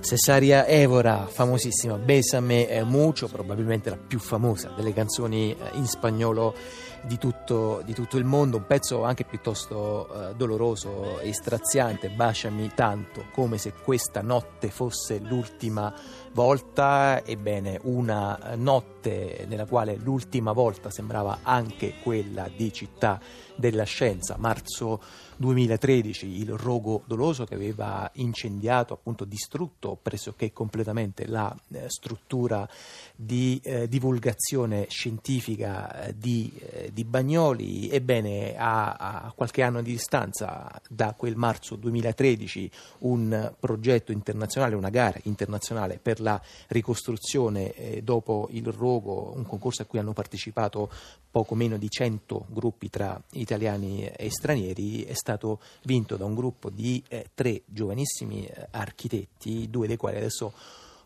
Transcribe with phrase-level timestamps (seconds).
[0.00, 6.54] Cesaria Evora, famosissima, Besame eh, Mucho, probabilmente la più famosa delle canzoni eh, in spagnolo
[7.02, 12.72] di tutto, di tutto il mondo, un pezzo anche piuttosto eh, doloroso e straziante, Baciami
[12.74, 15.92] tanto, come se questa notte fosse l'ultima
[16.32, 18.97] volta, ebbene una notte
[19.46, 23.20] nella quale l'ultima volta sembrava anche quella di Città
[23.56, 25.00] della Scienza, marzo
[25.38, 32.68] 2013, il rogo doloso che aveva incendiato, appunto distrutto pressoché completamente la eh, struttura
[33.14, 40.70] di eh, divulgazione scientifica eh, di, eh, Bagnoli, ebbene a, a, qualche anno di distanza
[40.88, 48.48] da quel marzo 2013 un progetto internazionale, una gara internazionale per la ricostruzione eh, dopo
[48.52, 50.90] il rogo, un concorso a cui hanno partecipato
[51.30, 56.70] poco meno di 100 gruppi tra italiani e stranieri, è stato vinto da un gruppo
[56.70, 60.52] di eh, tre giovanissimi eh, architetti, due dei quali adesso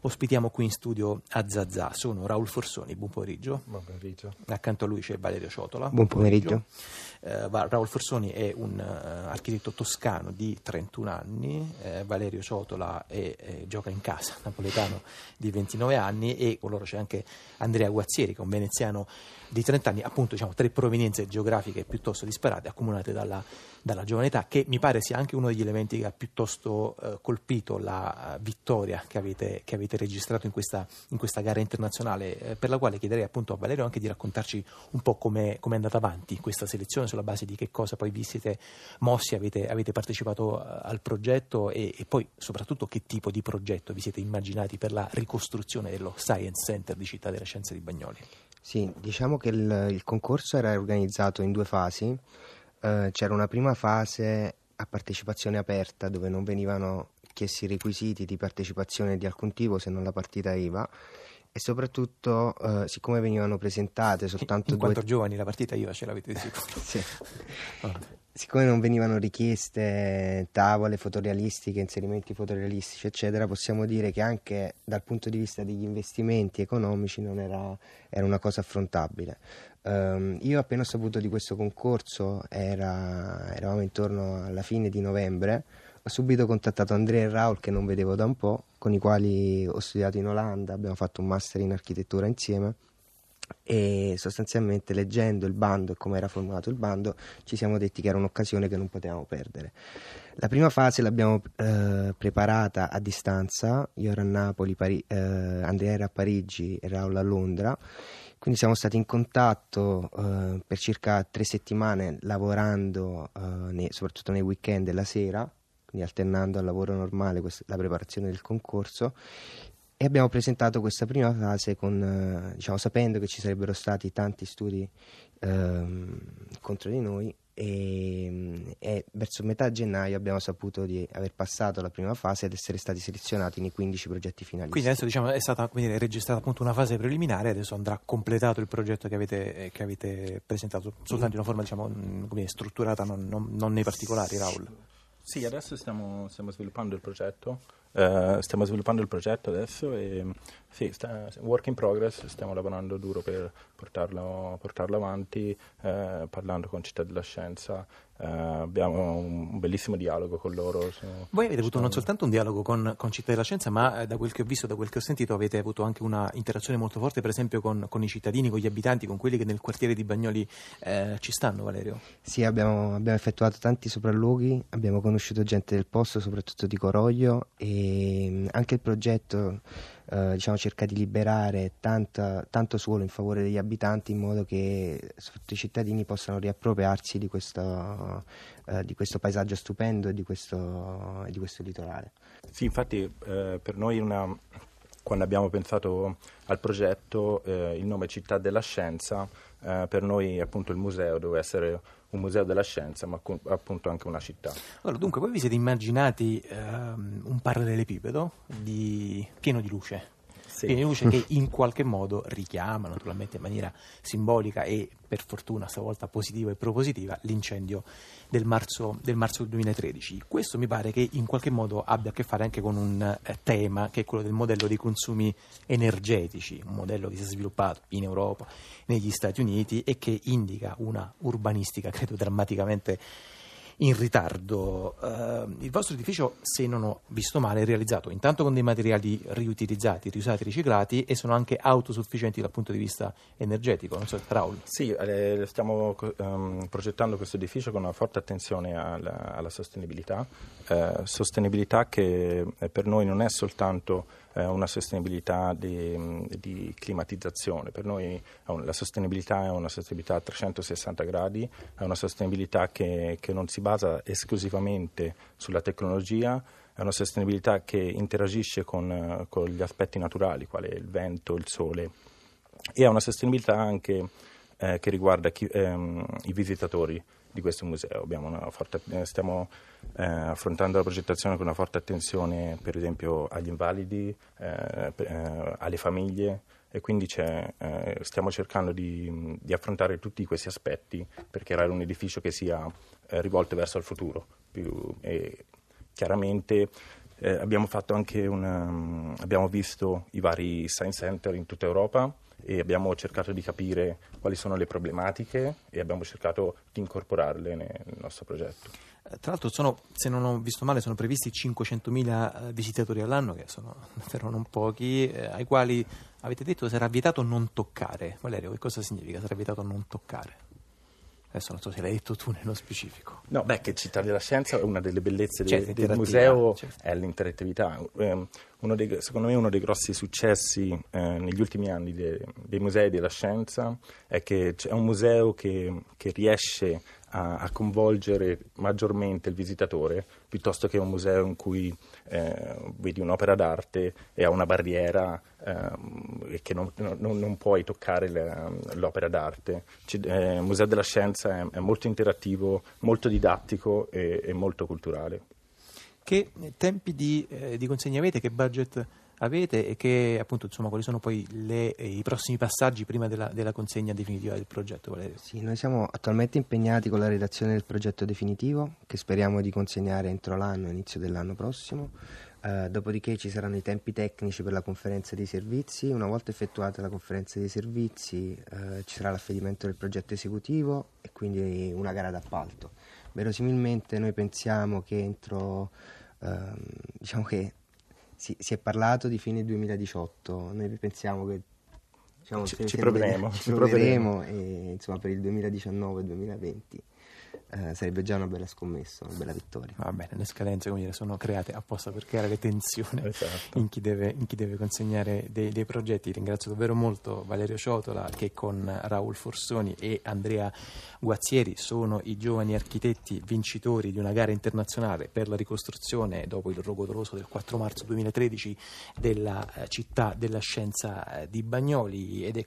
[0.03, 1.93] ospitiamo qui in studio a Zazà.
[1.93, 3.63] Sono Raul Forsoni, buon pomeriggio.
[3.65, 4.35] Buon pomeriggio.
[4.47, 5.89] Accanto a lui c'è Valerio Ciotola.
[5.91, 6.65] Buon pomeriggio.
[7.21, 13.37] Eh, Raul Forsoni è un uh, architetto toscano di 31 anni, eh, Valerio Ciotola è,
[13.39, 15.03] eh, gioca in casa, napoletano
[15.37, 17.25] di 29 anni e con loro c'è anche
[17.59, 19.07] Andrea Guazzieri che è un veneziano
[19.53, 23.45] di 30 anni, appunto diciamo, tre provenienze geografiche piuttosto disparate, accomunate dalla,
[23.83, 27.19] dalla giovane età, che mi pare sia anche uno degli elementi che ha piuttosto eh,
[27.21, 32.57] colpito la vittoria che avete, che avete registrato in questa, in questa, gara internazionale, eh,
[32.57, 35.97] per la quale chiederei appunto a Valerio anche di raccontarci un po' come è andata
[35.97, 38.59] avanti questa selezione, sulla base di che cosa poi vi siete
[39.01, 43.93] mossi, avete, avete partecipato eh, al progetto e, e poi soprattutto che tipo di progetto
[43.93, 48.19] vi siete immaginati per la ricostruzione dello Science Center di Città della Scienza di Bagnoli.
[48.61, 52.17] Sì, diciamo che il, il concorso era organizzato in due fasi.
[52.81, 59.17] Eh, c'era una prima fase a partecipazione aperta dove non venivano chiesti requisiti di partecipazione
[59.17, 60.89] di alcun tipo se non la partita IVA
[61.55, 64.87] e soprattutto eh, siccome venivano presentate soltanto in due...
[64.87, 67.03] quanto giovani la partita IVA ce l'avete di sicuro sì.
[68.33, 75.29] siccome non venivano richieste tavole fotorealistiche, inserimenti fotorealistici, eccetera, possiamo dire che anche dal punto
[75.29, 77.77] di vista degli investimenti economici non era,
[78.09, 79.39] era una cosa affrontabile.
[79.83, 85.65] Um, io appena ho saputo di questo concorso, era, eravamo intorno alla fine di novembre,
[86.05, 89.67] ho subito contattato Andrea e Raul che non vedevo da un po', con i quali
[89.69, 92.75] ho studiato in Olanda, abbiamo fatto un master in architettura insieme
[93.63, 97.15] e sostanzialmente leggendo il bando e come era formulato il bando
[97.45, 99.73] ci siamo detti che era un'occasione che non potevamo perdere.
[100.37, 105.93] La prima fase l'abbiamo eh, preparata a distanza, io ero a Napoli, Pari- eh, Andrea
[105.93, 107.79] era a Parigi e Raul a Londra,
[108.39, 113.41] quindi siamo stati in contatto eh, per circa tre settimane lavorando eh,
[113.73, 115.49] nei, soprattutto nei weekend e la sera,
[115.93, 119.13] quindi alternando al lavoro normale questa, la preparazione del concorso
[119.99, 124.47] e abbiamo presentato questa prima fase con, eh, diciamo, sapendo che ci sarebbero stati tanti
[124.47, 124.89] studi
[125.39, 126.19] ehm,
[126.61, 132.15] contro di noi e, e, verso metà gennaio abbiamo saputo di aver passato la prima
[132.15, 134.71] fase ed essere stati selezionati nei 15 progetti finali.
[134.71, 138.69] Quindi adesso diciamo, è stata dire, registrata appunto una fase preliminare, adesso andrà completato il
[138.69, 141.89] progetto che avete, che avete presentato, soltanto in una forma diciamo,
[142.33, 144.67] dire, strutturata, non, non, non, nei particolari, Raul.
[145.23, 147.61] Sì, adesso stiamo, stiamo sviluppando il progetto.
[147.93, 150.25] Uh, stiamo sviluppando il progetto adesso e
[150.71, 156.83] sì, sta, work in progress, stiamo lavorando duro per portarlo, portarlo avanti, uh, parlando con
[156.83, 157.87] Città della Scienza,
[158.19, 160.91] uh, abbiamo un, bellissimo dialogo con loro.
[160.91, 164.17] Su, Voi avete avuto non soltanto un dialogo con, con, Città della Scienza, ma da
[164.17, 167.01] quel che ho visto, da quel che ho sentito, avete avuto anche una interazione molto
[167.01, 169.95] forte, per esempio con, con i cittadini, con gli abitanti, con quelli che nel quartiere
[169.95, 170.47] di Bagnoli
[170.81, 172.01] eh, ci stanno, Valerio?
[172.21, 177.73] Sì, abbiamo, abbiamo effettuato tanti sopralluoghi, abbiamo conosciuto gente del posto, soprattutto di Coroglio e
[177.73, 179.61] e anche il progetto
[180.11, 185.15] eh, diciamo, cerca di liberare tanta, tanto suolo in favore degli abitanti in modo che
[185.47, 188.25] i cittadini possano riappropriarsi di questo,
[188.67, 192.13] eh, di questo paesaggio stupendo e di questo, di questo litorale.
[192.51, 194.27] Sì, infatti eh, per noi una,
[195.03, 196.17] quando abbiamo pensato
[196.47, 199.29] al progetto eh, il nome Città della Scienza
[199.65, 201.81] eh, per noi appunto il museo deve essere
[202.13, 203.19] un museo della scienza, ma
[203.49, 204.53] appunto anche una città.
[204.83, 209.27] Allora, dunque, voi vi siete immaginati um, un parallelepipedo di...
[209.41, 210.21] pieno di luce?
[210.67, 216.09] Di luce che in qualche modo richiama, naturalmente in maniera simbolica e per fortuna stavolta
[216.09, 217.85] positiva e propositiva, l'incendio
[218.29, 220.23] del marzo, del marzo 2013.
[220.27, 223.39] Questo mi pare che in qualche modo abbia a che fare anche con un eh,
[223.43, 225.35] tema che è quello del modello dei consumi
[225.67, 228.47] energetici, un modello che si è sviluppato in Europa,
[228.87, 232.99] negli Stati Uniti e che indica una urbanistica, credo, drammaticamente
[233.83, 234.97] in ritardo.
[235.03, 239.21] Eh, il vostro edificio, se non ho visto male, è realizzato intanto con dei materiali
[239.29, 243.97] riutilizzati, riusati, riciclati e sono anche autosufficienti dal punto di vista energetico.
[243.97, 244.61] Non so, Raul.
[244.65, 250.27] Sì, eh, stiamo um, progettando questo edificio con una forte attenzione alla, alla sostenibilità,
[250.69, 257.71] eh, sostenibilità che eh, per noi non è soltanto eh, una sostenibilità di, di, climatizzazione,
[257.71, 263.33] per noi la sostenibilità è una sostenibilità a 360 gradi, è una sostenibilità che, che
[263.33, 266.43] non si basa esclusivamente sulla tecnologia,
[266.75, 271.91] è una sostenibilità che interagisce con, con gli aspetti naturali, quali il vento, il sole,
[272.73, 274.09] e è una sostenibilità anche
[274.57, 277.03] eh, che riguarda chi, ehm, i visitatori
[277.33, 278.07] di questo museo.
[278.51, 279.49] Forte, eh, stiamo
[279.97, 285.77] eh, affrontando la progettazione con una forte attenzione per esempio agli invalidi, eh, eh alle
[285.77, 291.83] famiglie e quindi eh, stiamo cercando di, di, affrontare tutti questi aspetti per creare un
[291.83, 292.67] edificio che sia
[293.09, 294.27] eh, rivolto verso il futuro.
[294.51, 295.45] Più, e
[297.23, 297.69] chiaramente abbiamo,
[298.35, 302.13] una, abbiamo visto i vari science center in tutta Europa
[302.45, 307.97] e abbiamo cercato di capire quali sono le problematiche e abbiamo cercato di incorporarle nel
[308.01, 308.69] nostro progetto.
[309.05, 313.35] Eh, tra l'altro, sono, se non ho visto male, sono previsti 500.000 eh, visitatori all'anno,
[313.35, 315.85] che sono davvero non pochi, eh, ai quali
[316.21, 318.19] avete detto sarà vietato non toccare.
[318.21, 320.51] Valerio, che cosa significa sarà vietato non toccare?
[321.33, 323.23] Adesso non so se l'hai detto tu nello specifico.
[323.29, 326.83] No, beh, che Città della Scienza è una delle bellezze certo, del museo, certo.
[326.83, 327.83] è l'interattività.
[327.97, 328.27] Eh,
[328.61, 333.09] dei, secondo me uno dei grossi successi eh, negli ultimi anni de, dei musei della
[333.09, 333.77] scienza
[334.07, 336.83] è che è un museo che, che riesce
[337.13, 341.75] a, a, coinvolgere maggiormente il visitatore piuttosto che un museo in cui
[342.09, 348.09] eh, vedi un'opera d'arte e ha una barriera eh, che non, non, non, puoi toccare
[348.09, 349.65] le, l'opera d'arte.
[349.85, 354.67] C- eh, il Museo della Scienza è, è molto interattivo, molto didattico e, e molto
[354.67, 355.23] culturale.
[356.05, 358.21] Che tempi di, eh, di consegna avete?
[358.21, 358.87] Che budget
[359.23, 363.29] avete e che appunto insomma quali sono poi le, eh, i prossimi passaggi prima della,
[363.33, 365.17] della, consegna definitiva del progetto Valerio?
[365.19, 370.09] Sì, noi siamo attualmente impegnati con la redazione del progetto definitivo che speriamo di consegnare
[370.09, 371.91] entro l'anno, inizio dell'anno prossimo.
[372.43, 375.91] Uh, dopodiché ci saranno i tempi tecnici per la conferenza dei servizi.
[375.91, 381.11] Una volta effettuata la conferenza dei servizi, uh, ci sarà l'affidamento del progetto esecutivo e
[381.13, 382.73] quindi una gara d'appalto.
[383.13, 385.71] Verosimilmente noi pensiamo che entro,
[386.19, 386.29] uh,
[386.99, 387.53] diciamo che
[388.23, 391.41] si, si, è parlato di fine 2018, noi pensiamo che
[392.21, 394.23] diciamo, ci, ci proveremo, ci proveremo.
[394.23, 396.61] e insomma per il 2019-2020
[397.55, 399.75] eh, sarebbe già una bella scommessa, una bella vittoria.
[399.77, 403.59] Va bene, le scadenze come dire, sono create apposta per creare le tensioni esatto.
[403.59, 406.13] in, chi deve, in, chi deve, consegnare dei, dei, progetti.
[406.13, 410.51] Ringrazio davvero molto Valerio Ciotola che con Raul Forsoni e Andrea
[410.99, 416.57] Guazzieri sono i giovani architetti vincitori di una gara internazionale per la ricostruzione dopo il
[416.57, 418.57] rogo doloroso del 4 marzo 2013
[418.99, 422.41] della eh, città della scienza eh, di Bagnoli ed è